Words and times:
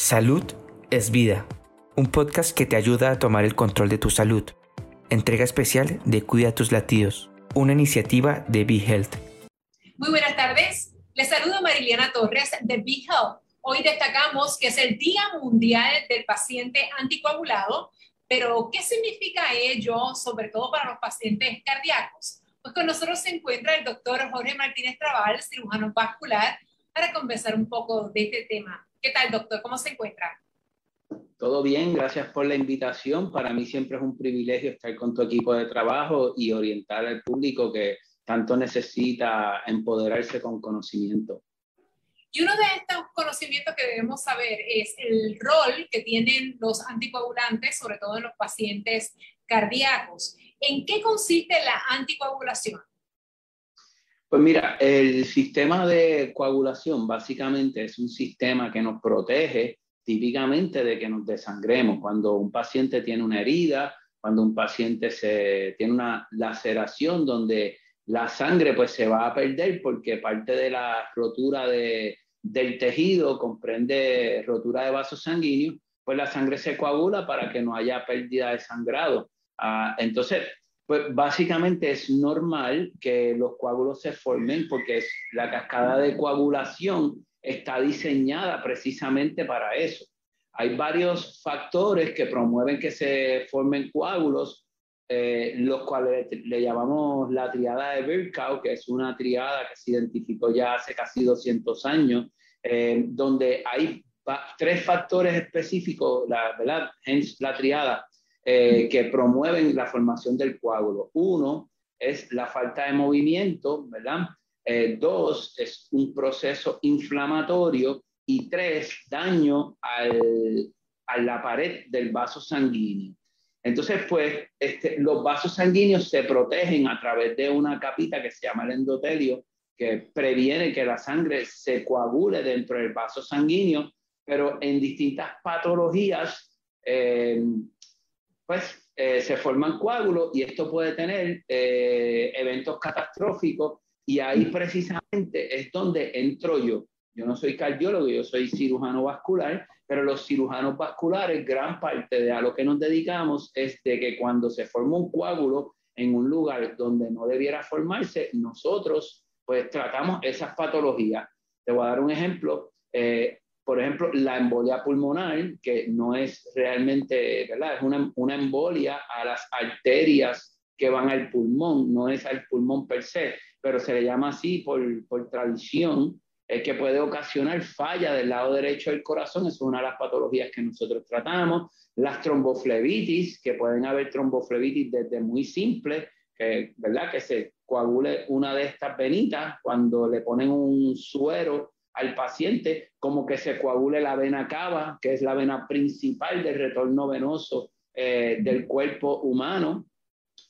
Salud 0.00 0.44
es 0.92 1.10
vida, 1.10 1.44
un 1.96 2.06
podcast 2.06 2.56
que 2.56 2.66
te 2.66 2.76
ayuda 2.76 3.10
a 3.10 3.18
tomar 3.18 3.44
el 3.44 3.56
control 3.56 3.88
de 3.88 3.98
tu 3.98 4.10
salud. 4.10 4.48
Entrega 5.10 5.42
especial 5.42 6.00
de 6.04 6.22
Cuida 6.22 6.54
tus 6.54 6.70
latidos, 6.70 7.30
una 7.56 7.72
iniciativa 7.72 8.44
de 8.46 8.64
Be 8.64 8.76
Health. 8.76 9.16
Muy 9.96 10.10
buenas 10.10 10.36
tardes, 10.36 10.94
les 11.14 11.28
saludo 11.28 11.60
Mariliana 11.62 12.12
Torres 12.12 12.52
de 12.60 12.76
Be 12.76 13.02
Health. 13.08 13.40
Hoy 13.60 13.82
destacamos 13.82 14.56
que 14.56 14.68
es 14.68 14.78
el 14.78 14.98
Día 14.98 15.22
Mundial 15.42 15.92
del 16.08 16.24
Paciente 16.24 16.88
Anticoagulado, 16.96 17.90
pero 18.28 18.70
¿qué 18.72 18.80
significa 18.82 19.52
ello, 19.52 20.14
sobre 20.14 20.48
todo 20.50 20.70
para 20.70 20.90
los 20.90 21.00
pacientes 21.00 21.58
cardíacos? 21.64 22.40
Pues 22.62 22.72
con 22.72 22.86
nosotros 22.86 23.18
se 23.18 23.30
encuentra 23.30 23.74
el 23.74 23.84
doctor 23.84 24.30
Jorge 24.30 24.54
Martínez 24.54 24.96
Trabal, 24.96 25.42
cirujano 25.42 25.92
vascular, 25.92 26.56
para 26.98 27.12
conversar 27.12 27.54
un 27.54 27.68
poco 27.68 28.10
de 28.10 28.24
este 28.24 28.46
tema. 28.48 28.84
¿Qué 29.00 29.10
tal, 29.10 29.30
doctor? 29.30 29.62
¿Cómo 29.62 29.78
se 29.78 29.90
encuentra? 29.90 30.42
Todo 31.38 31.62
bien, 31.62 31.94
gracias 31.94 32.26
por 32.30 32.44
la 32.44 32.56
invitación. 32.56 33.30
Para 33.30 33.52
mí 33.52 33.64
siempre 33.66 33.96
es 33.96 34.02
un 34.02 34.18
privilegio 34.18 34.72
estar 34.72 34.96
con 34.96 35.14
tu 35.14 35.22
equipo 35.22 35.54
de 35.54 35.66
trabajo 35.66 36.34
y 36.36 36.50
orientar 36.50 37.06
al 37.06 37.22
público 37.22 37.72
que 37.72 37.98
tanto 38.24 38.56
necesita 38.56 39.62
empoderarse 39.64 40.42
con 40.42 40.60
conocimiento. 40.60 41.44
Y 42.32 42.42
uno 42.42 42.56
de 42.56 42.64
estos 42.78 43.06
conocimientos 43.14 43.76
que 43.76 43.86
debemos 43.86 44.24
saber 44.24 44.58
es 44.68 44.96
el 44.98 45.38
rol 45.38 45.88
que 45.92 46.00
tienen 46.00 46.56
los 46.58 46.84
anticoagulantes, 46.84 47.78
sobre 47.78 47.98
todo 47.98 48.16
en 48.16 48.24
los 48.24 48.32
pacientes 48.36 49.14
cardíacos. 49.46 50.36
¿En 50.58 50.84
qué 50.84 51.00
consiste 51.00 51.54
la 51.64 51.80
anticoagulación? 51.90 52.80
Pues 54.28 54.42
mira, 54.42 54.76
el 54.78 55.24
sistema 55.24 55.86
de 55.86 56.32
coagulación 56.34 57.06
básicamente 57.06 57.84
es 57.84 57.98
un 57.98 58.10
sistema 58.10 58.70
que 58.70 58.82
nos 58.82 59.00
protege 59.00 59.78
típicamente 60.04 60.84
de 60.84 60.98
que 60.98 61.08
nos 61.08 61.24
desangremos. 61.24 61.98
Cuando 62.00 62.34
un 62.34 62.50
paciente 62.50 63.00
tiene 63.00 63.24
una 63.24 63.40
herida, 63.40 63.94
cuando 64.20 64.42
un 64.42 64.54
paciente 64.54 65.10
se, 65.10 65.74
tiene 65.78 65.94
una 65.94 66.28
laceración 66.32 67.24
donde 67.24 67.78
la 68.06 68.28
sangre 68.28 68.74
pues 68.74 68.90
se 68.90 69.08
va 69.08 69.26
a 69.26 69.34
perder 69.34 69.80
porque 69.82 70.18
parte 70.18 70.52
de 70.52 70.70
la 70.70 71.08
rotura 71.14 71.66
de, 71.66 72.18
del 72.42 72.78
tejido 72.78 73.38
comprende 73.38 74.42
rotura 74.46 74.84
de 74.84 74.90
vasos 74.90 75.22
sanguíneos, 75.22 75.76
pues 76.04 76.16
la 76.18 76.26
sangre 76.26 76.58
se 76.58 76.76
coagula 76.76 77.26
para 77.26 77.50
que 77.50 77.62
no 77.62 77.74
haya 77.74 78.04
pérdida 78.04 78.52
de 78.52 78.60
sangrado. 78.60 79.30
Ah, 79.58 79.94
entonces, 79.98 80.46
pues 80.88 81.14
básicamente 81.14 81.90
es 81.90 82.08
normal 82.08 82.92
que 82.98 83.34
los 83.36 83.58
coágulos 83.58 84.00
se 84.00 84.12
formen 84.12 84.66
porque 84.70 85.04
la 85.34 85.50
cascada 85.50 85.98
de 85.98 86.16
coagulación 86.16 87.26
está 87.42 87.78
diseñada 87.78 88.62
precisamente 88.62 89.44
para 89.44 89.74
eso. 89.74 90.06
Hay 90.54 90.76
varios 90.76 91.42
factores 91.42 92.14
que 92.14 92.24
promueven 92.24 92.80
que 92.80 92.90
se 92.90 93.46
formen 93.50 93.90
coágulos, 93.92 94.66
eh, 95.10 95.56
los 95.58 95.82
cuales 95.82 96.28
le, 96.30 96.62
llamamos 96.62 97.30
la 97.32 97.52
triada 97.52 97.92
de 97.92 98.02
Virchow, 98.04 98.62
que 98.62 98.72
es 98.72 98.88
una 98.88 99.14
triada 99.14 99.68
que 99.68 99.76
se 99.76 99.90
identificó 99.90 100.50
ya 100.50 100.76
hace 100.76 100.94
casi 100.94 101.22
200 101.22 101.84
años, 101.84 102.28
eh, 102.62 103.04
donde 103.08 103.62
hay 103.70 104.02
tres 104.56 104.86
factores 104.86 105.34
específicos, 105.34 106.26
la, 106.30 106.56
¿verdad? 106.58 106.88
la 107.40 107.56
triada 107.58 108.07
eh, 108.50 108.88
que 108.88 109.04
promueven 109.04 109.76
la 109.76 109.84
formación 109.84 110.38
del 110.38 110.58
coágulo. 110.58 111.10
Uno 111.12 111.70
es 112.00 112.32
la 112.32 112.46
falta 112.46 112.86
de 112.86 112.94
movimiento, 112.94 113.86
¿verdad? 113.90 114.20
Eh, 114.64 114.96
dos 114.98 115.54
es 115.58 115.86
un 115.90 116.14
proceso 116.14 116.78
inflamatorio 116.80 118.02
y 118.26 118.48
tres, 118.48 119.04
daño 119.10 119.76
al, 119.82 120.72
a 121.08 121.18
la 121.18 121.42
pared 121.42 121.84
del 121.90 122.10
vaso 122.10 122.40
sanguíneo. 122.40 123.14
Entonces, 123.62 124.06
pues, 124.08 124.48
este, 124.58 124.98
los 124.98 125.22
vasos 125.22 125.54
sanguíneos 125.54 126.08
se 126.08 126.22
protegen 126.22 126.88
a 126.88 126.98
través 126.98 127.36
de 127.36 127.50
una 127.50 127.78
capita 127.78 128.22
que 128.22 128.30
se 128.30 128.46
llama 128.46 128.64
el 128.64 128.70
endotelio, 128.70 129.44
que 129.76 130.10
previene 130.14 130.72
que 130.72 130.86
la 130.86 130.96
sangre 130.96 131.44
se 131.44 131.84
coagule 131.84 132.42
dentro 132.42 132.78
del 132.78 132.94
vaso 132.94 133.20
sanguíneo, 133.20 133.92
pero 134.24 134.56
en 134.62 134.80
distintas 134.80 135.32
patologías 135.42 136.58
eh, 136.82 137.42
pues 138.48 138.90
eh, 138.96 139.20
se 139.20 139.36
forman 139.36 139.78
coágulos 139.78 140.30
y 140.32 140.40
esto 140.40 140.70
puede 140.70 140.92
tener 140.94 141.44
eh, 141.46 142.32
eventos 142.34 142.78
catastróficos 142.78 143.80
y 144.06 144.20
ahí 144.20 144.46
precisamente 144.46 145.54
es 145.54 145.70
donde 145.70 146.12
entro 146.14 146.58
yo. 146.58 146.86
Yo 147.14 147.26
no 147.26 147.36
soy 147.36 147.58
cardiólogo, 147.58 148.08
yo 148.08 148.24
soy 148.24 148.48
cirujano 148.48 149.02
vascular, 149.02 149.68
pero 149.86 150.02
los 150.02 150.24
cirujanos 150.24 150.78
vasculares, 150.78 151.44
gran 151.44 151.78
parte 151.78 152.22
de 152.22 152.32
a 152.32 152.40
lo 152.40 152.54
que 152.54 152.64
nos 152.64 152.80
dedicamos 152.80 153.50
es 153.54 153.82
de 153.84 154.00
que 154.00 154.16
cuando 154.16 154.48
se 154.48 154.64
forma 154.64 154.96
un 154.96 155.12
coágulo 155.12 155.74
en 155.94 156.14
un 156.14 156.30
lugar 156.30 156.74
donde 156.74 157.10
no 157.10 157.26
debiera 157.26 157.62
formarse, 157.62 158.30
nosotros 158.32 159.26
pues 159.44 159.68
tratamos 159.68 160.20
esas 160.22 160.54
patologías. 160.54 161.28
Te 161.66 161.72
voy 161.72 161.84
a 161.84 161.90
dar 161.90 162.00
un 162.00 162.10
ejemplo. 162.10 162.72
Eh, 162.94 163.40
por 163.68 163.78
ejemplo, 163.78 164.10
la 164.14 164.38
embolia 164.38 164.82
pulmonar, 164.82 165.58
que 165.60 165.88
no 165.88 166.14
es 166.14 166.50
realmente, 166.54 167.46
¿verdad? 167.50 167.74
Es 167.76 167.82
una, 167.82 168.10
una, 168.16 168.34
embolia 168.34 168.98
a 169.14 169.26
las 169.26 169.46
arterias 169.52 170.58
que 170.74 170.88
van 170.88 171.10
al 171.10 171.30
pulmón, 171.30 171.92
no 171.92 172.08
es 172.08 172.24
al 172.24 172.46
pulmón 172.46 172.88
per 172.88 173.02
se, 173.02 173.34
pero 173.60 173.78
se 173.78 173.92
le 173.92 174.04
llama 174.04 174.30
así 174.30 174.60
por, 174.60 174.80
por 175.06 175.28
tradición, 175.28 176.18
es 176.46 176.62
que 176.62 176.76
puede 176.76 176.98
ocasionar 176.98 177.60
falla 177.60 178.14
del 178.14 178.30
lado 178.30 178.54
derecho 178.54 178.90
del 178.90 179.02
corazón, 179.02 179.46
es 179.46 179.60
una 179.60 179.80
de 179.80 179.84
las 179.84 179.98
patologías 179.98 180.50
que 180.50 180.62
nosotros 180.62 181.04
tratamos, 181.04 181.70
las 181.96 182.22
tromboflebitis, 182.22 183.38
que 183.42 183.52
pueden 183.52 183.84
haber 183.84 184.08
tromboflebitis 184.08 184.92
desde 184.92 185.20
muy 185.20 185.44
simple, 185.44 186.08
que, 186.34 186.72
¿verdad? 186.78 187.10
Que 187.10 187.20
se 187.20 187.52
coagule 187.66 188.24
una 188.28 188.54
de 188.54 188.62
estas 188.62 188.96
venitas 188.96 189.56
cuando 189.62 190.08
le 190.08 190.22
ponen 190.22 190.50
un 190.50 190.96
suero 190.96 191.74
al 191.98 192.14
paciente 192.14 192.92
como 192.98 193.26
que 193.26 193.36
se 193.36 193.58
coagule 193.58 194.00
la 194.00 194.16
vena 194.16 194.46
cava, 194.46 194.98
que 195.02 195.14
es 195.14 195.22
la 195.22 195.34
vena 195.34 195.66
principal 195.66 196.42
del 196.42 196.54
retorno 196.54 197.08
venoso 197.08 197.72
eh, 197.94 198.38
del 198.40 198.66
cuerpo 198.66 199.20
humano. 199.20 199.86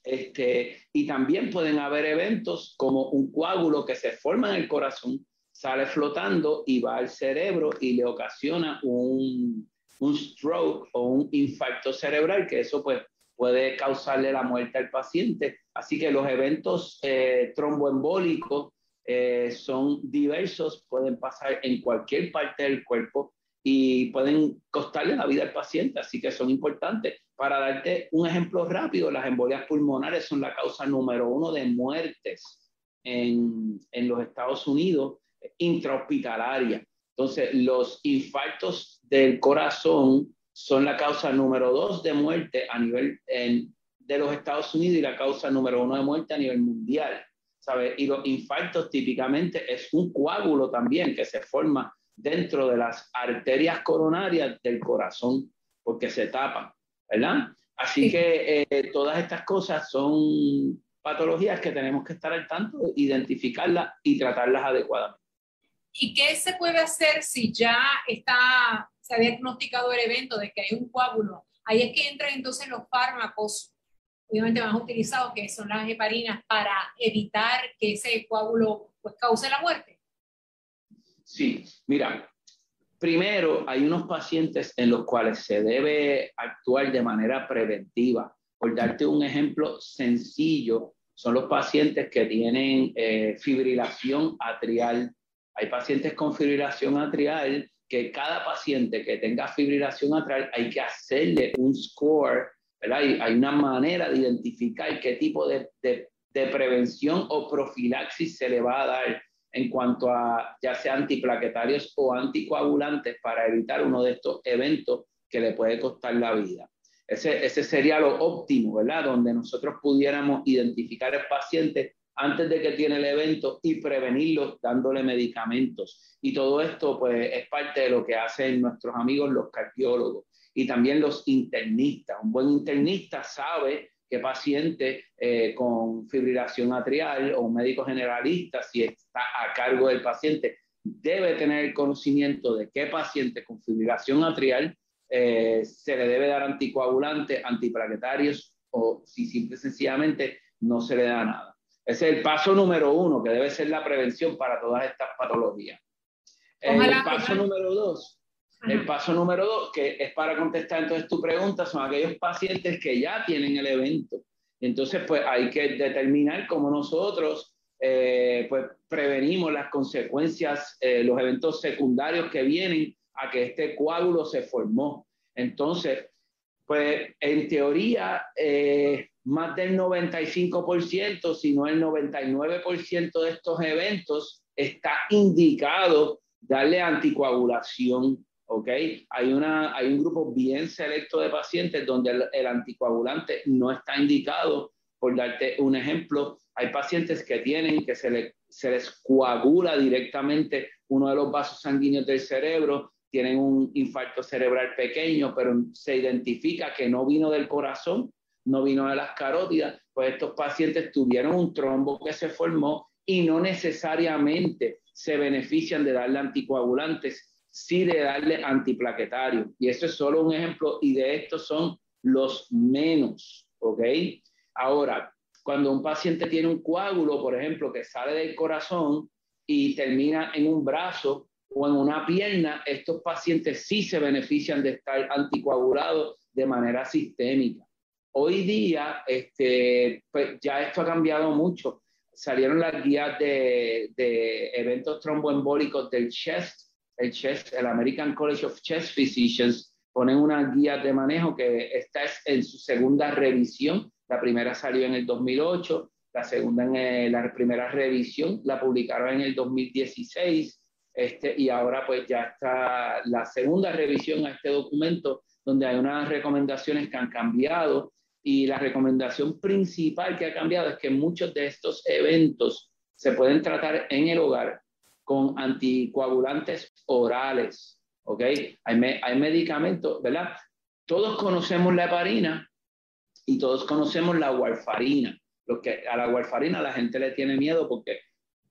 Este, 0.05 0.77
y 0.93 1.07
también 1.07 1.51
pueden 1.51 1.79
haber 1.79 2.05
eventos 2.05 2.75
como 2.77 3.09
un 3.11 3.33
coágulo 3.33 3.85
que 3.85 3.95
se 3.95 4.13
forma 4.13 4.51
en 4.51 4.63
el 4.63 4.69
corazón, 4.69 5.27
sale 5.51 5.87
flotando 5.87 6.63
y 6.67 6.81
va 6.81 6.97
al 6.97 7.09
cerebro 7.09 7.71
y 7.81 7.95
le 7.95 8.05
ocasiona 8.05 8.81
un, 8.83 9.69
un 10.01 10.17
stroke 10.17 10.89
o 10.93 11.09
un 11.09 11.29
infarto 11.33 11.93
cerebral, 11.93 12.47
que 12.47 12.61
eso 12.61 12.83
pues 12.83 13.03
puede 13.37 13.77
causarle 13.77 14.33
la 14.33 14.43
muerte 14.43 14.79
al 14.79 14.91
paciente. 14.91 15.61
Así 15.75 15.99
que 15.99 16.11
los 16.11 16.29
eventos 16.29 16.99
eh, 17.03 17.53
tromboembólicos 17.55 18.73
eh, 19.11 19.51
son 19.51 20.01
diversos, 20.03 20.85
pueden 20.87 21.19
pasar 21.19 21.61
en 21.63 21.81
cualquier 21.81 22.31
parte 22.31 22.65
del 22.65 22.85
cuerpo 22.85 23.33
y 23.65 24.11
pueden 24.11 24.63
costarle 24.71 25.17
la 25.17 25.25
vida 25.25 25.45
al 25.45 25.55
paciente, 25.55 25.99
así 25.99 26.21
que 26.21 26.31
son 26.31 26.51
importantes. 26.51 27.15
Para 27.35 27.59
darte 27.59 28.09
un 28.13 28.27
ejemplo 28.27 28.67
rápido, 28.67 29.11
las 29.11 29.25
embolias 29.25 29.65
pulmonares 29.67 30.27
son 30.27 30.43
la 30.43 30.55
causa 30.55 30.85
número 30.85 31.27
uno 31.27 31.53
de 31.53 31.65
muertes 31.65 32.71
en, 33.03 33.81
en 33.93 34.09
los 34.09 34.21
Estados 34.21 34.67
Unidos 34.67 35.21
intrahospitalaria. 35.57 36.85
Entonces, 37.17 37.55
los 37.55 38.01
infartos 38.03 39.01
del 39.05 39.41
corazón 39.41 40.37
son 40.53 40.85
la 40.85 40.99
causa 40.99 41.33
número 41.33 41.73
dos 41.73 42.03
de 42.03 42.13
muerte 42.13 42.67
a 42.69 42.79
nivel 42.79 43.19
en, 43.27 43.75
de 44.01 44.19
los 44.19 44.35
Estados 44.35 44.75
Unidos 44.75 44.99
y 44.99 45.01
la 45.01 45.17
causa 45.17 45.51
número 45.51 45.83
uno 45.83 45.97
de 45.97 46.03
muerte 46.03 46.35
a 46.35 46.39
nivel 46.39 46.61
mundial. 46.61 47.25
Y 47.97 48.07
los 48.07 48.25
infartos 48.27 48.91
típicamente 48.91 49.73
es 49.73 49.93
un 49.93 50.13
coágulo 50.13 50.71
también 50.71 51.15
que 51.15 51.25
se 51.25 51.41
forma 51.41 51.95
dentro 52.17 52.69
de 52.69 52.77
las 52.77 53.11
arterias 53.13 53.81
coronarias 53.81 54.61
del 54.63 54.81
corazón 54.81 55.53
porque 55.83 56.11
se 56.11 56.27
tapan, 56.27 56.71
¿verdad? 57.09 57.49
Así 57.77 58.11
que 58.11 58.67
eh, 58.69 58.91
todas 58.93 59.19
estas 59.19 59.45
cosas 59.45 59.89
son 59.89 60.83
patologías 61.01 61.61
que 61.61 61.71
tenemos 61.71 62.05
que 62.05 62.15
estar 62.15 62.33
al 62.33 62.47
tanto, 62.47 62.79
identificarlas 62.97 63.95
y 64.03 64.19
tratarlas 64.19 64.65
adecuadamente. 64.65 65.23
¿Y 65.93 66.15
qué 66.15 66.35
se 66.37 66.55
puede 66.55 66.79
hacer 66.79 67.23
si 67.23 67.53
ya 67.53 67.79
está, 68.07 68.91
se 69.01 69.15
ha 69.15 69.19
diagnosticado 69.19 69.93
el 69.93 70.01
evento 70.01 70.39
de 70.39 70.53
que 70.53 70.63
hay 70.63 70.79
un 70.79 70.91
coágulo? 70.91 71.47
Ahí 71.65 71.83
es 71.83 71.95
que 71.95 72.09
entran 72.09 72.35
entonces 72.35 72.69
los 72.69 72.83
fármacos 72.89 73.73
obviamente 74.29 74.61
más 74.61 74.75
utilizados, 74.75 75.33
que 75.35 75.49
son 75.49 75.69
las 75.69 75.89
heparinas, 75.89 76.45
para 76.47 76.75
evitar 76.99 77.61
que 77.79 77.93
ese 77.93 78.27
coágulo 78.29 78.93
pues, 79.01 79.15
cause 79.19 79.49
la 79.49 79.61
muerte? 79.61 79.99
Sí, 81.25 81.65
mira, 81.87 82.29
primero 82.99 83.65
hay 83.69 83.85
unos 83.85 84.07
pacientes 84.07 84.73
en 84.77 84.91
los 84.91 85.05
cuales 85.05 85.41
se 85.41 85.63
debe 85.63 86.33
actuar 86.37 86.93
de 86.93 87.03
manera 87.03 87.47
preventiva. 87.47 88.35
Por 88.59 88.75
darte 88.75 89.07
un 89.07 89.23
ejemplo 89.23 89.81
sencillo, 89.81 90.95
son 91.15 91.35
los 91.35 91.45
pacientes 91.45 92.11
que 92.11 92.27
tienen 92.27 92.93
eh, 92.95 93.37
fibrilación 93.39 94.37
atrial. 94.41 95.13
Hay 95.55 95.67
pacientes 95.67 96.15
con 96.15 96.35
fibrilación 96.35 96.97
atrial 96.97 97.71
que 97.89 98.13
cada 98.13 98.45
paciente 98.45 99.05
que 99.05 99.17
tenga 99.17 99.49
fibrilación 99.49 100.15
atrial 100.15 100.51
hay 100.53 100.71
que 100.71 100.81
hacerle 100.81 101.53
un 101.57 101.75
score, 101.75 102.49
¿verdad? 102.81 102.99
Hay, 102.99 103.35
una 103.35 103.53
manera 103.53 104.09
de 104.11 104.19
identificar 104.19 105.01
qué 105.01 105.17
tipo 105.17 105.49
de, 105.49 105.69
prevención 106.33 107.27
o 107.31 107.51
profilaxis 107.51 108.37
se 108.37 108.49
le 108.49 108.61
va 108.61 108.83
a 108.83 108.87
dar 108.87 109.23
en 109.53 109.69
cuanto 109.71 110.09
a 110.09 110.57
ya 110.63 110.73
sea 110.75 110.95
antiplaquetarios 110.95 111.93
o 111.97 112.15
anticoagulantes 112.15 113.17
para 113.21 113.47
evitar 113.47 113.85
uno 113.85 114.05
de 114.05 114.13
estos 114.13 114.41
eventos 114.45 115.07
que 115.29 115.41
le 115.41 115.55
puede 115.55 115.81
costar 115.81 116.15
la 116.15 116.35
vida. 116.35 116.71
Ese, 117.09 117.65
sería 117.65 117.99
lo 117.99 118.19
óptimo, 118.23 118.75
¿verdad? 118.75 119.07
Donde 119.07 119.35
nosotros 119.35 119.77
pudiéramos 119.83 120.43
identificar 120.45 121.13
el 121.15 121.23
paciente 121.29 121.97
antes 122.15 122.49
de 122.51 122.61
que 122.61 122.73
tiene 122.73 122.97
el 122.97 123.05
evento 123.05 123.59
y 123.63 123.81
prevenirlo 123.81 124.59
dándole 124.63 125.03
medicamentos. 125.03 126.19
Y 126.21 126.35
todo 126.35 126.61
esto 126.61 126.99
pues 126.99 127.31
es 127.33 127.49
parte 127.49 127.81
de 127.81 127.91
lo 127.91 128.05
que 128.05 128.15
hacen 128.15 128.61
nuestros 128.61 128.95
amigos 128.95 129.31
los 129.31 129.51
cardiólogos 129.51 130.28
y 130.59 130.67
también 130.67 131.01
los 131.01 131.23
internistas. 131.29 132.17
Un 132.21 132.33
buen 132.33 132.49
internista 132.49 133.23
sabe 133.23 133.93
qué 134.11 134.19
paciente 134.19 135.05
eh, 135.17 135.55
con 135.55 136.09
fibrilación 136.09 136.73
atrial 136.73 137.33
o 137.35 137.43
un 137.43 137.55
médico 137.55 137.85
generalista, 137.85 138.61
si 138.65 138.83
está 138.83 139.21
a 139.21 139.53
cargo 139.55 139.87
del 139.87 140.03
paciente, 140.03 140.59
debe 140.83 141.35
tener 141.35 141.67
el 141.67 141.75
conocimiento 141.75 142.57
de 142.57 142.71
qué 142.75 142.87
paciente 142.87 143.45
con 143.45 143.63
fibrilación 143.63 144.25
atrial 144.25 144.77
eh, 145.09 145.65
se 145.65 145.97
le 145.97 146.09
debe 146.09 146.27
dar 146.27 146.43
anticoagulante, 146.43 147.41
antiplaquetarios 147.45 148.53
o 148.71 149.05
si 149.07 149.27
simple 149.27 149.55
y 149.55 149.59
sencillamente 149.59 150.41
no 150.59 150.81
se 150.81 150.97
le 150.97 151.05
da 151.05 151.25
nada. 151.25 151.57
Ese 151.87 152.11
es 152.11 152.17
el 152.17 152.23
paso 152.23 152.53
número 152.53 152.93
uno, 152.95 153.23
que 153.23 153.31
debe 153.31 153.49
ser 153.49 153.71
la 153.71 153.85
prevención 153.85 154.37
para 154.37 154.61
todas 154.61 154.87
estas 154.87 155.11
patologías. 155.17 155.81
El 156.61 157.05
paso 157.05 157.37
número 157.37 157.73
dos, 157.73 158.18
el 158.63 158.85
paso 158.85 159.13
número 159.13 159.47
dos, 159.47 159.71
que 159.73 159.97
es 159.99 160.13
para 160.15 160.37
contestar 160.37 160.83
entonces 160.83 161.09
tu 161.09 161.21
pregunta, 161.21 161.65
son 161.65 161.87
aquellos 161.87 162.17
pacientes 162.17 162.81
que 162.83 163.01
ya 163.01 163.25
tienen 163.25 163.57
el 163.57 163.67
evento. 163.67 164.23
Entonces, 164.61 165.03
pues 165.07 165.23
hay 165.25 165.51
que 165.51 165.77
determinar 165.77 166.47
cómo 166.49 166.71
nosotros 166.71 167.55
eh, 167.81 168.47
pues 168.49 168.67
prevenimos 168.89 169.53
las 169.53 169.71
consecuencias, 169.71 170.77
eh, 170.81 171.05
los 171.05 171.19
eventos 171.21 171.61
secundarios 171.61 172.31
que 172.31 172.43
vienen 172.43 172.97
a 173.15 173.31
que 173.31 173.45
este 173.45 173.77
coágulo 173.77 174.25
se 174.25 174.43
formó. 174.43 175.07
Entonces, 175.35 176.07
pues 176.67 177.15
en 177.21 177.49
teoría, 177.49 178.27
eh, 178.37 179.09
más 179.25 179.55
del 179.55 179.79
95%, 179.79 181.35
si 181.35 181.55
no 181.55 181.67
el 181.67 181.81
99% 181.81 183.23
de 183.23 183.31
estos 183.31 183.61
eventos 183.61 184.43
está 184.57 184.93
indicado 185.11 186.21
darle 186.41 186.81
anticoagulación, 186.81 188.27
¿ok? 188.49 188.69
Hay, 189.11 189.33
una, 189.33 189.77
hay 189.77 189.93
un 189.93 190.01
grupo 190.01 190.33
bien 190.33 190.69
selecto 190.69 191.21
de 191.21 191.31
pacientes 191.31 191.87
donde 191.87 192.29
el, 192.33 192.47
anticoagulante 192.47 193.43
no 193.47 193.71
está 193.71 193.97
indicado. 193.97 194.73
Por 194.99 195.15
darte 195.15 195.57
un 195.61 195.77
ejemplo, 195.77 196.41
hay 196.55 196.73
pacientes 196.73 197.25
que 197.25 197.39
tienen 197.39 197.87
que 197.87 197.95
se, 197.95 198.11
le, 198.11 198.35
se 198.49 198.71
les 198.71 199.01
coagula 199.03 199.77
directamente 199.79 200.71
uno 200.89 201.09
de 201.09 201.15
los 201.15 201.31
vasos 201.31 201.61
sanguíneos 201.61 202.07
del 202.07 202.21
cerebro, 202.21 202.93
tienen 203.11 203.39
un 203.39 203.71
infarto 203.75 204.23
cerebral 204.23 204.75
pequeño, 204.77 205.35
pero 205.37 205.55
se 205.73 205.97
identifica 205.97 206.75
que 206.75 206.89
no 206.89 207.07
vino 207.07 207.31
del 207.31 207.49
corazón, 207.49 208.11
no 208.47 208.63
vino 208.63 208.89
de 208.89 208.97
las 208.97 209.13
carótidas, 209.13 209.81
pues 209.93 210.15
estos 210.15 210.33
pacientes 210.35 210.91
tuvieron 210.91 211.35
un 211.35 211.55
trombo 211.55 212.03
que 212.05 212.13
se 212.13 212.29
formó 212.29 212.89
y 213.07 213.23
no 213.23 213.41
necesariamente 213.41 214.81
se 214.93 215.17
benefician 215.17 215.85
de 215.85 215.93
darle 215.93 216.19
anticoagulantes, 216.19 217.38
sí 217.51 217.85
de 217.85 218.01
darle 218.01 218.45
antiplaquetario. 218.45 219.53
Y 219.59 219.69
eso 219.69 219.87
es 219.87 219.95
solo 219.95 220.23
un 220.23 220.35
ejemplo 220.35 220.79
y 220.83 220.95
de 220.95 221.17
estos 221.17 221.47
son 221.47 221.79
los 222.03 222.51
menos, 222.51 223.49
¿ok? 223.59 223.81
Ahora, 224.55 225.13
cuando 225.43 225.73
un 225.73 225.83
paciente 225.83 226.27
tiene 226.27 226.49
un 226.49 226.63
coágulo, 226.63 227.23
por 227.23 227.35
ejemplo, 227.35 227.73
que 227.73 227.85
sale 227.85 228.13
del 228.13 228.35
corazón 228.35 229.09
y 229.47 229.75
termina 229.75 230.33
en 230.35 230.47
un 230.47 230.65
brazo 230.65 231.29
o 231.51 231.67
en 231.67 231.75
una 231.75 232.05
pierna, 232.05 232.63
estos 232.67 233.01
pacientes 233.03 233.67
sí 233.67 233.83
se 233.83 233.99
benefician 233.99 234.63
de 234.63 234.71
estar 234.71 235.09
anticoagulados 235.11 236.29
de 236.33 236.47
manera 236.47 236.85
sistémica. 236.85 237.65
Hoy 238.13 238.43
día, 238.43 239.03
este, 239.07 240.05
pues 240.11 240.39
ya 240.41 240.63
esto 240.63 240.83
ha 240.83 240.87
cambiado 240.87 241.31
mucho. 241.31 241.83
Salieron 242.13 242.61
las 242.61 242.85
guías 242.85 243.19
de, 243.19 243.91
de 243.97 244.51
eventos 244.51 245.01
tromboembólicos 245.01 245.89
del 245.91 246.09
CHEST, 246.09 246.68
el 246.99 247.13
el 247.59 247.67
American 247.67 248.15
College 248.15 248.47
of 248.47 248.61
Chest 248.61 248.95
Physicians, 248.95 249.75
ponen 249.93 250.17
una 250.17 250.53
guía 250.55 250.79
de 250.79 250.93
manejo 250.93 251.35
que 251.35 251.77
está 251.77 252.01
en 252.25 252.43
su 252.43 252.59
segunda 252.59 253.11
revisión. 253.13 253.91
La 254.09 254.21
primera 254.21 254.55
salió 254.55 254.85
en 254.85 254.95
el 254.95 255.07
2008, 255.07 255.91
la 256.15 256.25
segunda 256.25 256.65
en 256.65 256.77
eh, 256.77 257.11
la 257.11 257.33
primera 257.33 257.71
revisión 257.71 258.41
la 258.45 258.61
publicaron 258.61 259.15
en 259.15 259.21
el 259.21 259.35
2016 259.35 260.61
este, 260.95 261.35
y 261.37 261.49
ahora 261.49 261.87
pues 261.87 262.07
ya 262.09 262.23
está 262.23 263.03
la 263.05 263.25
segunda 263.25 263.73
revisión 263.73 264.27
a 264.27 264.31
este 264.31 264.49
documento 264.49 265.23
donde 265.45 265.67
hay 265.67 265.77
unas 265.77 266.09
recomendaciones 266.09 266.89
que 266.89 266.97
han 266.97 267.11
cambiado 267.11 267.93
y 268.23 268.47
la 268.47 268.59
recomendación 268.59 269.39
principal 269.39 270.19
que 270.19 270.27
ha 270.27 270.35
cambiado 270.35 270.71
es 270.71 270.79
que 270.79 270.91
muchos 270.91 271.33
de 271.35 271.47
estos 271.47 271.83
eventos 271.87 272.73
se 272.97 273.13
pueden 273.13 273.43
tratar 273.43 273.87
en 273.91 274.09
el 274.09 274.19
hogar 274.19 274.61
con 275.09 275.39
anticoagulantes 275.39 276.71
orales, 276.85 277.81
¿ok? 278.05 278.21
Hay, 278.65 279.01
hay 279.03 279.19
medicamentos, 279.19 280.03
¿verdad? 280.03 280.37
Todos 280.85 281.17
conocemos 281.17 281.75
la 281.75 281.87
heparina 281.87 282.47
y 283.25 283.39
todos 283.39 283.65
conocemos 283.65 284.19
la 284.19 284.33
warfarina. 284.33 285.19
Lo 285.47 285.63
que 285.63 285.89
a 285.89 285.97
la 285.97 286.09
warfarina 286.11 286.61
la 286.61 286.75
gente 286.75 286.99
le 286.99 287.13
tiene 287.13 287.39
miedo 287.39 287.67
porque 287.71 288.01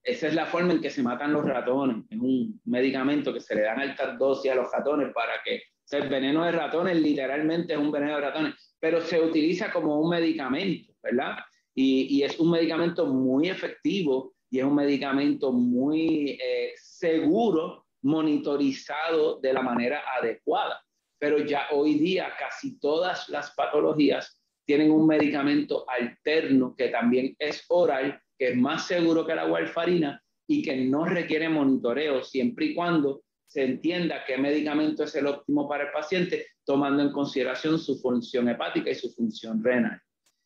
esa 0.02 0.26
es 0.26 0.34
la 0.34 0.46
forma 0.46 0.72
en 0.72 0.80
que 0.80 0.90
se 0.90 1.00
matan 1.00 1.32
los 1.32 1.44
ratones. 1.44 2.04
Es 2.10 2.18
un 2.18 2.60
medicamento 2.64 3.32
que 3.32 3.38
se 3.38 3.54
le 3.54 3.62
dan 3.62 3.78
altas 3.78 4.18
dosis 4.18 4.50
a 4.50 4.56
los 4.56 4.72
ratones 4.72 5.12
para 5.14 5.34
que 5.44 5.62
el 5.92 6.08
veneno 6.08 6.44
de 6.44 6.50
ratones 6.50 6.96
literalmente 6.96 7.74
es 7.74 7.78
un 7.78 7.92
veneno 7.92 8.16
de 8.16 8.22
ratones, 8.22 8.74
pero 8.80 9.00
se 9.00 9.20
utiliza 9.20 9.70
como 9.70 10.00
un 10.00 10.10
medicamento, 10.10 10.92
¿verdad? 11.04 11.36
Y, 11.72 12.20
es 12.24 12.40
un 12.40 12.50
medicamento 12.50 13.06
muy 13.06 13.48
efectivo 13.48 14.34
y 14.50 14.58
es 14.58 14.64
un 14.64 14.74
medicamento 14.74 15.52
muy 15.52 16.38
eh, 16.42 16.72
seguro, 16.76 17.86
monitorizado 18.02 19.40
de 19.40 19.52
la 19.52 19.62
manera 19.62 20.02
adecuada. 20.18 20.80
Pero 21.18 21.38
ya 21.38 21.66
hoy 21.72 21.94
día 21.98 22.32
casi 22.38 22.78
todas 22.78 23.28
las 23.28 23.50
patologías 23.52 24.40
tienen 24.64 24.90
un 24.90 25.06
medicamento 25.06 25.84
alterno 25.88 26.74
que 26.76 26.88
también 26.88 27.34
es 27.38 27.64
oral 27.68 28.20
que 28.38 28.50
es 28.50 28.56
más 28.56 28.86
seguro 28.86 29.26
que 29.26 29.34
la 29.34 29.46
warfarina 29.46 30.22
y 30.46 30.62
que 30.62 30.76
no 30.76 31.04
requiere 31.04 31.48
monitoreo 31.48 32.22
siempre 32.22 32.66
y 32.66 32.74
cuando 32.74 33.22
se 33.46 33.64
entienda 33.64 34.24
qué 34.26 34.38
medicamento 34.38 35.04
es 35.04 35.14
el 35.16 35.26
óptimo 35.26 35.68
para 35.68 35.84
el 35.84 35.92
paciente, 35.92 36.46
tomando 36.64 37.02
en 37.02 37.12
consideración 37.12 37.78
su 37.78 37.98
función 37.98 38.48
hepática 38.48 38.90
y 38.90 38.94
su 38.94 39.10
función 39.10 39.64
renal. 39.64 40.00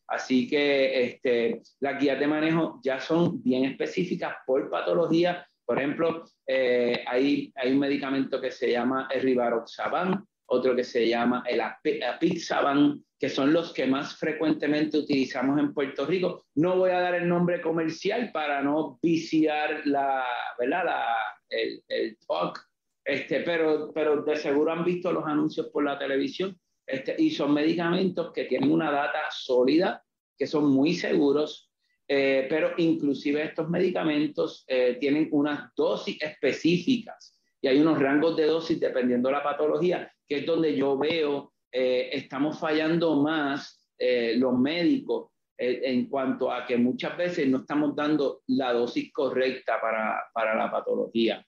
Así 0.07 0.47
que 0.47 1.03
este, 1.03 1.61
las 1.79 1.99
guías 1.99 2.19
de 2.19 2.27
manejo 2.27 2.79
ya 2.83 2.99
son 2.99 3.41
bien 3.41 3.65
específicas 3.65 4.35
por 4.45 4.69
patología. 4.69 5.45
Por 5.65 5.79
ejemplo, 5.79 6.25
eh, 6.45 7.03
hay, 7.07 7.51
hay 7.55 7.71
un 7.71 7.79
medicamento 7.79 8.39
que 8.41 8.51
se 8.51 8.71
llama 8.71 9.07
el 9.11 9.21
Rivaroxaban, 9.21 10.25
otro 10.45 10.75
que 10.75 10.83
se 10.83 11.07
llama 11.07 11.43
el 11.47 11.61
Apixaban, 11.61 13.03
que 13.17 13.29
son 13.29 13.53
los 13.53 13.73
que 13.73 13.87
más 13.87 14.17
frecuentemente 14.17 14.97
utilizamos 14.97 15.57
en 15.57 15.73
Puerto 15.73 16.05
Rico. 16.05 16.45
No 16.55 16.77
voy 16.77 16.91
a 16.91 16.99
dar 16.99 17.15
el 17.15 17.27
nombre 17.27 17.61
comercial 17.61 18.31
para 18.33 18.61
no 18.61 18.99
viciar 19.01 19.81
la, 19.85 20.25
¿verdad? 20.59 20.85
La, 20.85 21.15
el, 21.47 21.81
el, 21.87 22.17
talk, 22.27 22.59
este, 23.05 23.39
pero, 23.41 23.91
pero 23.93 24.23
de 24.23 24.35
seguro 24.35 24.73
han 24.73 24.83
visto 24.83 25.11
los 25.11 25.25
anuncios 25.25 25.67
por 25.67 25.85
la 25.85 25.97
televisión 25.97 26.59
este, 26.85 27.15
y 27.17 27.31
son 27.31 27.53
medicamentos 27.53 28.31
que 28.33 28.45
tienen 28.45 28.71
una 28.71 28.91
data 28.91 29.19
sólida, 29.31 30.03
que 30.37 30.47
son 30.47 30.69
muy 30.69 30.93
seguros, 30.93 31.71
eh, 32.07 32.47
pero 32.49 32.73
inclusive 32.77 33.43
estos 33.43 33.69
medicamentos 33.69 34.65
eh, 34.67 34.97
tienen 34.99 35.29
unas 35.31 35.73
dosis 35.75 36.21
específicas 36.21 37.39
y 37.61 37.67
hay 37.67 37.79
unos 37.79 37.97
rangos 37.97 38.35
de 38.35 38.45
dosis 38.45 38.79
dependiendo 38.79 39.29
de 39.29 39.35
la 39.35 39.43
patología, 39.43 40.11
que 40.27 40.39
es 40.39 40.45
donde 40.45 40.75
yo 40.75 40.97
veo 40.97 41.53
eh, 41.75 42.09
estamos 42.11 42.59
fallando 42.59 43.15
más 43.15 43.89
eh, 43.97 44.35
los 44.37 44.53
médicos 44.59 45.31
eh, 45.57 45.81
en 45.85 46.07
cuanto 46.07 46.51
a 46.51 46.67
que 46.67 46.77
muchas 46.77 47.17
veces 47.17 47.47
no 47.47 47.59
estamos 47.59 47.95
dando 47.95 48.41
la 48.47 48.73
dosis 48.73 49.11
correcta 49.11 49.81
para, 49.81 50.23
para 50.31 50.55
la 50.55 50.69
patología. 50.69 51.43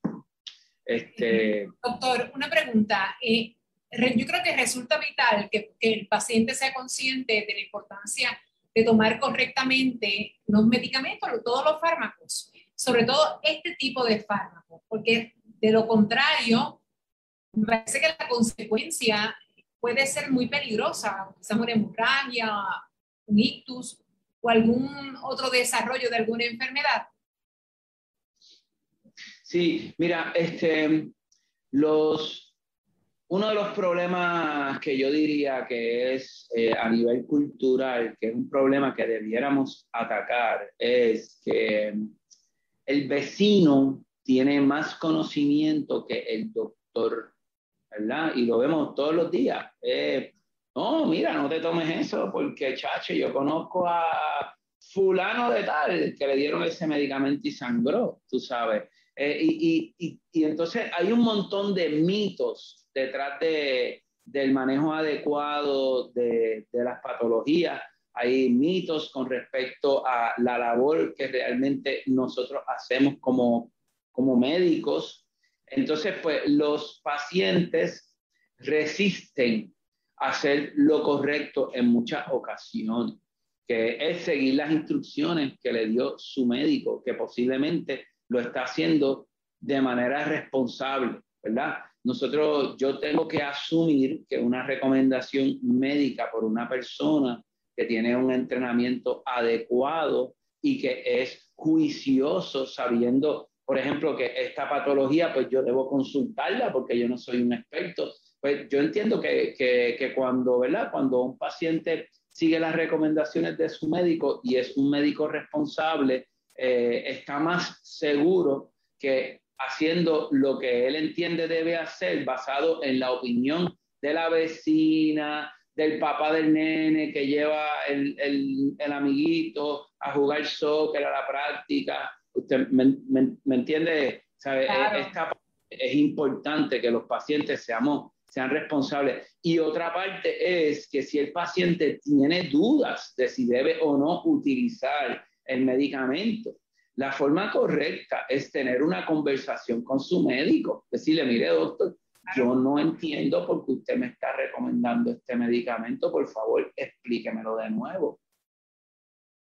Este... 0.84 1.68
Doctor, 1.84 2.32
una 2.34 2.50
pregunta. 2.50 3.16
Yo 4.16 4.26
creo 4.26 4.44
que 4.44 4.56
resulta 4.56 4.98
vital 4.98 5.50
que, 5.52 5.76
el 5.80 6.08
paciente 6.08 6.54
sea 6.54 6.74
consciente 6.74 7.46
de 7.48 7.54
la 7.54 7.60
importancia 7.60 8.38
de 8.74 8.84
tomar 8.84 9.20
correctamente 9.20 10.36
los 10.48 10.66
medicamentos, 10.66 11.30
todos 11.44 11.64
los 11.64 11.80
fármacos, 11.80 12.52
sobre 12.76 13.06
todo 13.06 13.40
este 13.42 13.76
tipo 13.76 14.04
de 14.04 14.20
fármacos, 14.20 14.82
porque 14.88 15.36
de 15.44 15.72
lo 15.72 15.88
contrario, 15.88 16.82
me 17.54 17.66
parece 17.66 18.02
que 18.02 18.08
la 18.08 18.28
consecuencia 18.28 19.36
puede 19.80 20.06
ser 20.06 20.32
muy 20.32 20.48
peligrosa, 20.48 21.34
quizás 21.38 21.58
una 21.58 21.72
hemorragia, 21.72 22.52
un 23.28 23.40
ictus 23.40 24.02
o 24.42 24.50
algún 24.50 25.16
otro 25.24 25.50
desarrollo 25.50 26.10
de 26.10 26.18
alguna 26.18 26.44
enfermedad. 26.46 27.08
Sí, 29.44 29.94
mira, 29.98 30.34
este, 30.36 31.12
los, 31.72 32.45
uno 33.28 33.50
de 33.50 33.56
los 33.56 33.70
problemas 33.70 34.80
que 34.80 34.98
yo 34.98 35.10
diría 35.10 35.66
que 35.68 36.14
es 36.14 36.48
eh, 36.56 36.74
a 36.74 36.90
nivel 36.90 37.26
cultural, 37.26 38.16
que 38.20 38.28
es 38.30 38.36
un 38.36 38.50
problema 38.50 38.96
que 38.96 39.08
debiéramos 39.08 39.88
atacar, 39.92 40.72
es 40.78 41.42
que 41.44 41.96
el 42.86 43.08
vecino 43.08 44.04
tiene 44.24 44.62
más 44.62 44.96
conocimiento 44.96 46.06
que 46.06 46.20
el 46.20 46.54
doctor, 46.54 47.34
¿verdad? 47.90 48.34
Y 48.36 48.46
lo 48.46 48.60
vemos 48.60 48.94
todos 48.94 49.16
los 49.16 49.32
días. 49.32 49.66
Eh, 49.82 50.34
no, 50.76 51.06
mira, 51.06 51.34
no 51.34 51.50
te 51.50 51.62
tomes 51.62 51.90
eso 51.90 52.30
porque, 52.32 52.76
chache, 52.76 53.18
yo 53.18 53.34
conozco 53.34 53.88
a 53.88 54.56
fulano 54.80 55.50
de 55.50 55.64
tal 55.64 56.16
que 56.18 56.28
le 56.28 56.36
dieron 56.36 56.64
ese 56.64 56.86
medicamento 56.86 57.48
y 57.48 57.52
sangró, 57.52 58.22
tú 58.30 58.40
sabes. 58.40 58.84
Eh, 59.16 59.40
y, 59.42 59.96
y, 59.98 60.20
y, 60.32 60.44
entonces 60.44 60.92
hay 60.96 61.12
un 61.12 61.22
montón 61.22 61.74
de 61.74 61.90
mitos 61.90 62.85
detrás 62.96 63.40
de, 63.42 64.04
del 64.24 64.54
manejo 64.54 64.94
adecuado 64.94 66.10
de, 66.14 66.66
de, 66.72 66.84
las 66.84 67.02
patologías. 67.02 67.82
Hay 68.14 68.50
mitos 68.50 69.12
con 69.12 69.30
respecto 69.30 70.08
a 70.08 70.34
la 70.38 70.58
labor 70.58 71.14
que 71.14 71.28
realmente 71.28 72.02
nosotros 72.08 72.64
hacemos 72.66 73.16
como, 73.20 73.74
como 74.12 74.38
médicos. 74.38 75.28
Entonces, 75.68 76.16
pues 76.24 76.48
los 76.48 77.02
pacientes 77.04 78.16
resisten 78.60 79.76
a 80.18 80.30
hacer 80.30 80.72
lo 80.76 81.04
correcto 81.04 81.72
en 81.74 81.88
muchas 81.88 82.26
ocasiones, 82.32 83.16
que 83.68 83.98
es 84.00 84.22
seguir 84.22 84.56
las 84.56 84.72
instrucciones 84.72 85.60
que 85.62 85.74
le 85.74 85.88
dio 85.88 86.18
su 86.18 86.46
médico, 86.46 87.04
que 87.04 87.16
posiblemente 87.16 88.08
lo 88.30 88.40
está 88.40 88.64
haciendo 88.64 89.28
de 89.60 89.82
manera 89.82 90.24
responsable, 90.24 91.20
¿verdad? 91.44 91.80
Nosotros, 92.06 92.76
yo 92.78 93.00
tengo 93.00 93.28
que 93.28 93.42
asumir 93.42 94.26
que 94.30 94.38
una 94.38 94.64
recomendación 94.66 95.58
médica 95.64 96.30
por 96.32 96.44
una 96.46 96.70
persona 96.70 97.44
que 97.76 97.86
tiene 97.86 98.16
un 98.16 98.32
entrenamiento 98.32 99.24
adecuado 99.26 100.36
y 100.62 100.80
que 100.80 101.02
es 101.04 101.52
juicioso 101.56 102.68
sabiendo, 102.68 103.50
por 103.66 103.80
ejemplo, 103.80 104.16
que 104.16 104.32
esta 104.36 104.70
patología, 104.70 105.34
pues 105.34 105.50
yo 105.50 105.64
debo 105.64 105.90
consultarla 105.90 106.72
porque 106.72 106.98
yo 106.98 107.10
no 107.10 107.18
soy 107.18 107.42
un 107.42 107.54
experto. 107.54 108.14
Pues 108.40 108.70
yo 108.70 108.80
entiendo 108.80 109.20
que, 109.20 109.56
que, 109.58 109.96
que 109.98 110.14
cuando, 110.14 110.60
¿verdad? 110.60 110.92
Cuando 110.92 111.24
un 111.24 111.40
paciente 111.40 112.10
sigue 112.30 112.60
las 112.60 112.76
recomendaciones 112.76 113.58
de 113.58 113.68
su 113.68 113.90
médico 113.90 114.42
y 114.44 114.58
es 114.58 114.78
un 114.78 114.92
médico 114.92 115.28
responsable, 115.28 116.28
eh, 116.56 117.04
está 117.08 117.40
más 117.40 117.80
seguro 117.82 118.74
que 119.00 119.42
haciendo 119.58 120.30
lo 120.32 120.60
que 120.60 120.88
él 120.88 120.96
entiende 120.96 121.48
debe 121.48 121.78
hacer 121.78 122.26
basado 122.26 122.84
en 122.84 123.00
la 123.00 123.12
opinión 123.12 123.78
de 124.02 124.14
la 124.14 124.30
vecina, 124.30 125.52
del 125.76 126.00
papá 126.00 126.34
del 126.34 126.54
nene 126.54 127.12
que 127.12 127.28
lleva 127.28 127.68
el, 127.88 128.16
el, 128.80 128.92
amiguito 128.92 129.90
a 130.00 130.14
jugar 130.14 130.46
soccer 130.46 131.04
a 131.04 131.12
la 131.12 131.28
práctica. 131.28 132.12
Usted 132.34 132.68
me, 132.70 132.96
me, 133.10 133.56
entiende, 133.56 134.24
¿sabe? 134.38 134.68
es 135.70 135.96
importante 135.96 136.80
que 136.80 136.92
los 136.92 137.04
pacientes 137.04 137.64
seamos, 137.64 138.12
sean 138.30 138.50
responsables. 138.50 139.38
Y 139.42 139.60
otra 139.60 139.94
parte 139.94 140.70
es 140.70 140.90
que 140.90 141.02
si 141.02 141.20
el 141.20 141.32
paciente 141.32 142.00
tiene 142.04 142.50
dudas 142.50 143.14
de 143.18 143.28
si 143.28 143.46
debe 143.46 143.80
o 143.82 143.98
no 143.98 144.22
utilizar 144.26 145.26
el 145.46 145.66
medicamento. 145.66 146.52
La 146.98 147.12
forma 147.12 147.52
correcta 147.52 148.26
es 148.30 148.52
tener 148.52 148.82
una 148.82 149.06
conversación 149.06 149.84
con 149.84 150.00
su 150.00 150.24
médico, 150.24 150.88
decirle, 150.90 151.26
mire 151.26 151.48
doctor, 151.48 151.98
yo 152.36 152.56
no 152.56 152.80
entiendo 152.80 153.46
por 153.46 153.66
qué 153.66 153.74
usted 153.74 153.98
me 153.98 154.08
está 154.08 154.34
recomendando 154.34 155.12
este 155.12 155.36
medicamento, 155.36 156.12
por 156.12 156.28
favor, 156.28 156.72
explíquemelo 156.76 157.58
de 157.58 157.70
nuevo. 157.70 158.20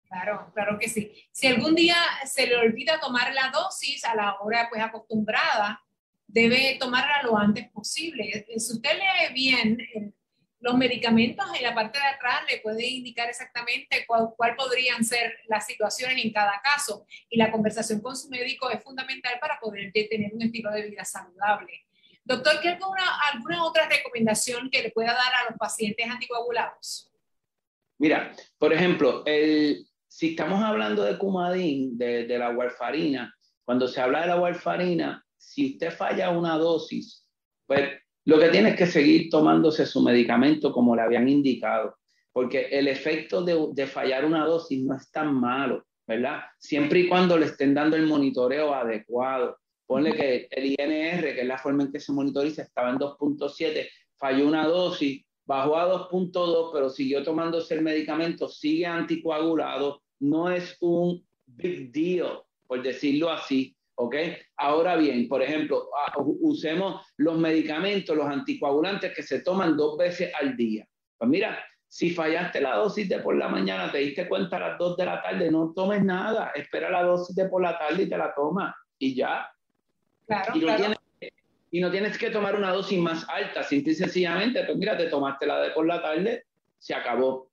Claro, 0.06 0.50
claro 0.54 0.78
que 0.78 0.88
sí. 0.88 1.12
Si 1.32 1.46
algún 1.46 1.74
día 1.74 1.96
se 2.24 2.46
le 2.46 2.56
olvida 2.56 3.00
tomar 3.00 3.32
la 3.34 3.50
dosis 3.50 4.04
a 4.04 4.14
la 4.14 4.36
hora 4.40 4.68
pues 4.70 4.82
acostumbrada, 4.82 5.82
debe 6.26 6.76
tomarla 6.80 7.22
lo 7.22 7.36
antes 7.36 7.70
posible. 7.70 8.46
Si 8.56 8.72
usted 8.72 8.90
lee 8.94 9.34
bien 9.34 9.78
el 9.94 10.14
los 10.64 10.78
medicamentos 10.78 11.44
en 11.54 11.62
la 11.62 11.74
parte 11.74 11.98
de 11.98 12.06
atrás 12.06 12.40
le 12.50 12.58
pueden 12.60 12.86
indicar 12.86 13.28
exactamente 13.28 14.06
cuál, 14.06 14.56
podrían 14.56 15.04
ser 15.04 15.36
las 15.46 15.66
situaciones 15.66 16.24
en 16.24 16.32
cada 16.32 16.58
caso 16.62 17.04
y 17.28 17.36
la 17.36 17.52
conversación 17.52 18.00
con 18.00 18.16
su 18.16 18.30
médico 18.30 18.70
es 18.70 18.82
fundamental 18.82 19.34
para 19.42 19.60
poder 19.60 19.92
tener 19.92 20.32
un 20.32 20.40
estilo 20.40 20.70
de 20.70 20.88
vida 20.88 21.04
saludable. 21.04 21.84
Doctor, 22.24 22.62
¿qué 22.62 22.70
alguna, 22.70 23.02
alguna 23.30 23.62
otra 23.62 23.86
recomendación 23.86 24.70
que 24.70 24.82
le 24.82 24.90
pueda 24.90 25.12
dar 25.12 25.34
a 25.34 25.50
los 25.50 25.58
pacientes 25.58 26.08
anticoagulados? 26.08 27.12
Mira, 27.98 28.34
por 28.56 28.72
ejemplo, 28.72 29.22
el, 29.26 29.86
si 30.08 30.30
estamos 30.30 30.64
hablando 30.64 31.04
de 31.04 31.18
Coumadin, 31.18 31.98
de, 31.98 32.24
de 32.24 32.38
la 32.38 32.48
warfarina, 32.48 33.34
cuando 33.66 33.86
se 33.86 34.00
habla 34.00 34.22
de 34.22 34.28
la 34.28 34.40
warfarina, 34.40 35.22
si 35.36 35.74
usted 35.74 35.92
falla 35.92 36.30
una 36.30 36.56
dosis, 36.56 37.26
pues 37.66 38.00
lo 38.26 38.38
que 38.38 38.48
tiene 38.48 38.70
es 38.70 38.76
que 38.76 38.86
seguir 38.86 39.28
tomándose 39.28 39.84
su 39.84 40.00
medicamento 40.00 40.72
como 40.72 40.96
le 40.96 41.02
habían 41.02 41.28
indicado, 41.28 41.96
porque 42.32 42.68
el 42.70 42.88
efecto 42.88 43.42
de, 43.42 43.86
fallar 43.86 44.24
una 44.24 44.46
dosis 44.46 44.82
no 44.82 44.96
es 44.96 45.10
tan 45.10 45.34
malo, 45.34 45.84
¿verdad? 46.06 46.40
Siempre 46.58 47.00
y 47.00 47.08
cuando 47.08 47.36
le 47.36 47.46
estén 47.46 47.74
dando 47.74 47.96
el 47.96 48.06
monitoreo 48.06 48.74
adecuado. 48.74 49.58
Ponle 49.86 50.14
que 50.14 50.48
el 50.50 50.66
INR, 50.66 51.34
que 51.34 51.42
es 51.42 51.46
la 51.46 51.58
forma 51.58 51.82
en 51.82 51.92
que 51.92 52.00
se 52.00 52.12
monitoriza, 52.12 52.62
estaba 52.62 52.90
en 52.90 52.96
2.7, 52.96 53.86
falló 54.16 54.48
una 54.48 54.66
dosis, 54.66 55.22
bajó 55.44 55.76
a 55.76 56.08
2.2, 56.10 56.70
pero 56.72 56.88
siguió 56.88 57.22
tomándose 57.22 57.74
el 57.74 57.82
medicamento, 57.82 58.48
sigue 58.48 58.86
anticoagulado, 58.86 60.02
no 60.20 60.50
es 60.50 60.78
un 60.80 61.22
big 61.44 61.92
deal, 61.92 62.40
por 62.66 62.82
decirlo 62.82 63.30
así. 63.30 63.73
¿Ok? 63.96 64.16
Ahora 64.56 64.96
bien, 64.96 65.28
por 65.28 65.42
ejemplo, 65.42 65.88
usemos 66.40 67.06
los 67.16 67.38
medicamentos, 67.38 68.16
los 68.16 68.26
anticoagulantes 68.26 69.14
que 69.14 69.22
se 69.22 69.40
toman 69.40 69.76
dos 69.76 69.96
veces 69.98 70.32
al 70.40 70.56
día. 70.56 70.86
Pues 71.18 71.30
mira, 71.30 71.64
si 71.86 72.10
fallaste 72.10 72.60
la 72.60 72.76
dosis 72.76 73.08
de 73.08 73.20
por 73.20 73.36
la 73.36 73.48
mañana, 73.48 73.90
te 73.90 73.98
diste 73.98 74.28
cuenta 74.28 74.56
a 74.56 74.70
las 74.70 74.78
dos 74.78 74.96
de 74.96 75.06
la 75.06 75.22
tarde, 75.22 75.50
no 75.50 75.72
tomes 75.74 76.02
nada, 76.02 76.50
espera 76.54 76.90
la 76.90 77.04
dosis 77.04 77.36
de 77.36 77.48
por 77.48 77.62
la 77.62 77.78
tarde 77.78 78.02
y 78.02 78.08
te 78.08 78.18
la 78.18 78.34
tomas 78.34 78.74
y 78.98 79.14
ya. 79.14 79.48
Claro, 80.26 80.52
y 80.56 80.60
no, 80.60 80.76
Tienes, 80.76 80.98
y 81.70 81.80
no 81.80 81.90
tienes 81.90 82.18
que 82.18 82.30
tomar 82.30 82.56
una 82.56 82.72
dosis 82.72 82.98
más 82.98 83.24
alta, 83.28 83.62
simple 83.62 83.92
y 83.92 83.96
sencillamente, 83.96 84.64
pues 84.64 84.76
mira, 84.76 84.96
te 84.96 85.06
tomaste 85.06 85.46
la 85.46 85.60
de 85.60 85.70
por 85.70 85.86
la 85.86 86.02
tarde, 86.02 86.46
se 86.78 86.94
acabó. 86.94 87.50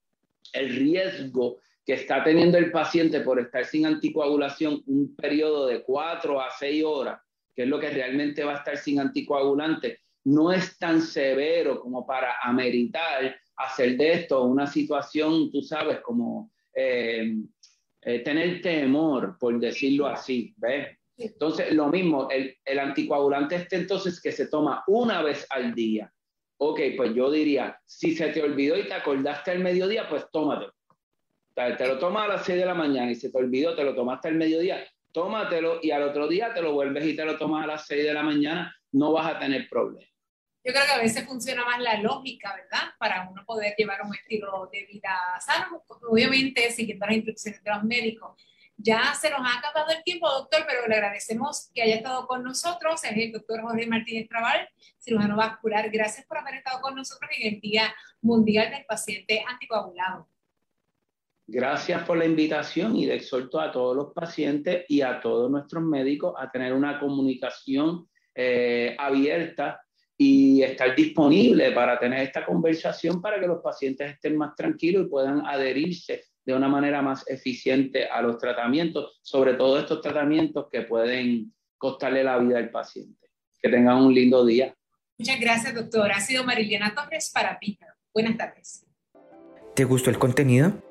El 0.53 0.75
riesgo 0.75 1.57
que 1.85 1.93
está 1.93 2.23
teniendo 2.23 2.57
el 2.57 2.71
paciente 2.71 3.21
por 3.21 3.39
estar 3.39 3.65
sin 3.65 3.85
anticoagulación 3.85 4.83
un 4.85 5.15
periodo 5.15 5.67
de 5.67 5.83
cuatro 5.83 6.39
a 6.39 6.49
seis 6.51 6.83
horas, 6.83 7.19
que 7.55 7.63
es 7.63 7.67
lo 7.67 7.79
que 7.79 7.89
realmente 7.89 8.43
va 8.43 8.53
a 8.53 8.57
estar 8.57 8.77
sin 8.77 8.99
anticoagulante, 8.99 9.99
no 10.25 10.51
es 10.51 10.77
tan 10.77 11.01
severo 11.01 11.79
como 11.79 12.05
para 12.05 12.35
ameritar 12.43 13.35
hacer 13.57 13.97
de 13.97 14.13
esto 14.13 14.43
una 14.43 14.67
situación, 14.67 15.51
tú 15.51 15.61
sabes, 15.61 15.99
como 16.01 16.51
eh, 16.73 17.35
eh, 18.01 18.19
tener 18.19 18.61
temor, 18.61 19.37
por 19.39 19.59
decirlo 19.59 20.07
así, 20.07 20.53
¿ves? 20.57 20.97
Entonces, 21.17 21.71
lo 21.73 21.87
mismo, 21.89 22.29
el, 22.29 22.55
el 22.63 22.79
anticoagulante 22.79 23.55
este 23.55 23.75
entonces 23.75 24.21
que 24.21 24.31
se 24.31 24.47
toma 24.47 24.83
una 24.87 25.21
vez 25.21 25.45
al 25.49 25.73
día. 25.73 26.11
Ok, 26.57 26.79
pues 26.95 27.13
yo 27.13 27.31
diría, 27.31 27.79
si 27.85 28.15
se 28.15 28.29
te 28.29 28.41
olvidó 28.41 28.77
y 28.77 28.87
te 28.87 28.93
acordaste 28.93 29.51
al 29.51 29.59
mediodía, 29.59 30.07
pues 30.09 30.25
tómatelo 30.31 30.73
te 31.53 31.87
lo 31.87 31.99
tomas 31.99 32.25
a 32.25 32.33
las 32.33 32.45
6 32.45 32.59
de 32.59 32.65
la 32.65 32.73
mañana 32.73 33.11
y 33.11 33.15
se 33.15 33.29
te 33.29 33.37
olvidó, 33.37 33.75
te 33.75 33.83
lo 33.83 33.95
tomaste 33.95 34.29
al 34.29 34.35
mediodía, 34.35 34.83
tómatelo 35.11 35.79
y 35.81 35.91
al 35.91 36.03
otro 36.03 36.27
día 36.27 36.53
te 36.53 36.61
lo 36.61 36.73
vuelves 36.73 37.05
y 37.05 37.15
te 37.15 37.25
lo 37.25 37.37
tomas 37.37 37.63
a 37.63 37.67
las 37.67 37.87
6 37.87 38.03
de 38.03 38.13
la 38.13 38.23
mañana, 38.23 38.75
no 38.91 39.11
vas 39.11 39.35
a 39.35 39.39
tener 39.39 39.67
problema. 39.69 40.07
Yo 40.63 40.73
creo 40.73 40.85
que 40.85 40.91
a 40.91 40.99
veces 40.99 41.25
funciona 41.25 41.65
más 41.65 41.79
la 41.79 41.99
lógica, 42.01 42.53
¿verdad? 42.55 42.93
Para 42.99 43.27
uno 43.29 43.43
poder 43.45 43.73
llevar 43.75 44.01
un 44.03 44.13
estilo 44.13 44.69
de 44.71 44.85
vida 44.85 45.17
sano, 45.39 45.83
obviamente 46.07 46.69
siguiendo 46.71 47.05
las 47.07 47.15
instrucciones 47.15 47.63
de 47.63 47.71
los 47.71 47.83
médicos. 47.83 48.39
Ya 48.77 49.13
se 49.13 49.29
nos 49.29 49.41
ha 49.41 49.59
acabado 49.59 49.91
el 49.91 50.03
tiempo, 50.03 50.29
doctor, 50.29 50.63
pero 50.67 50.87
le 50.87 50.95
agradecemos 50.95 51.69
que 51.73 51.81
haya 51.81 51.95
estado 51.95 52.27
con 52.27 52.43
nosotros. 52.43 53.03
Es 53.03 53.11
el 53.15 53.31
doctor 53.31 53.61
Jorge 53.61 53.85
Martínez 53.87 54.27
Trabal, 54.27 54.67
cirujano 54.99 55.35
vascular. 55.35 55.89
Gracias 55.91 56.25
por 56.25 56.37
haber 56.37 56.55
estado 56.55 56.81
con 56.81 56.95
nosotros 56.95 57.29
en 57.37 57.55
el 57.55 57.59
Día 57.59 57.93
Mundial 58.21 58.71
del 58.71 58.85
Paciente 58.85 59.43
Anticoagulado. 59.47 60.27
Gracias 61.53 62.03
por 62.03 62.17
la 62.17 62.23
invitación 62.23 62.95
y 62.95 63.05
le 63.05 63.15
exhorto 63.15 63.59
a 63.59 63.73
todos 63.73 63.93
los 63.93 64.13
pacientes 64.13 64.85
y 64.87 65.01
a 65.01 65.19
todos 65.19 65.51
nuestros 65.51 65.83
médicos 65.83 66.33
a 66.37 66.49
tener 66.49 66.71
una 66.71 66.97
comunicación 66.97 68.07
eh, 68.33 68.95
abierta 68.97 69.81
y 70.17 70.63
estar 70.63 70.95
disponible 70.95 71.73
para 71.73 71.99
tener 71.99 72.21
esta 72.21 72.45
conversación 72.45 73.21
para 73.21 73.37
que 73.37 73.47
los 73.47 73.61
pacientes 73.61 74.13
estén 74.13 74.37
más 74.37 74.55
tranquilos 74.55 75.05
y 75.05 75.09
puedan 75.09 75.45
adherirse 75.45 76.23
de 76.45 76.53
una 76.53 76.69
manera 76.69 77.01
más 77.01 77.29
eficiente 77.29 78.05
a 78.05 78.21
los 78.21 78.37
tratamientos, 78.37 79.19
sobre 79.21 79.55
todo 79.55 79.77
estos 79.77 79.99
tratamientos 79.99 80.67
que 80.71 80.83
pueden 80.83 81.53
costarle 81.77 82.23
la 82.23 82.37
vida 82.37 82.59
al 82.59 82.69
paciente. 82.69 83.27
Que 83.61 83.67
tengan 83.67 83.97
un 83.97 84.13
lindo 84.13 84.45
día. 84.45 84.73
Muchas 85.17 85.37
gracias, 85.37 85.75
doctora. 85.75 86.15
Ha 86.15 86.21
sido 86.21 86.45
Mariliana 86.45 86.95
Torres 86.95 87.29
para 87.33 87.59
Pija. 87.59 87.87
Buenas 88.13 88.37
tardes. 88.37 88.85
¿Te 89.75 89.83
gustó 89.83 90.09
el 90.09 90.17
contenido? 90.17 90.90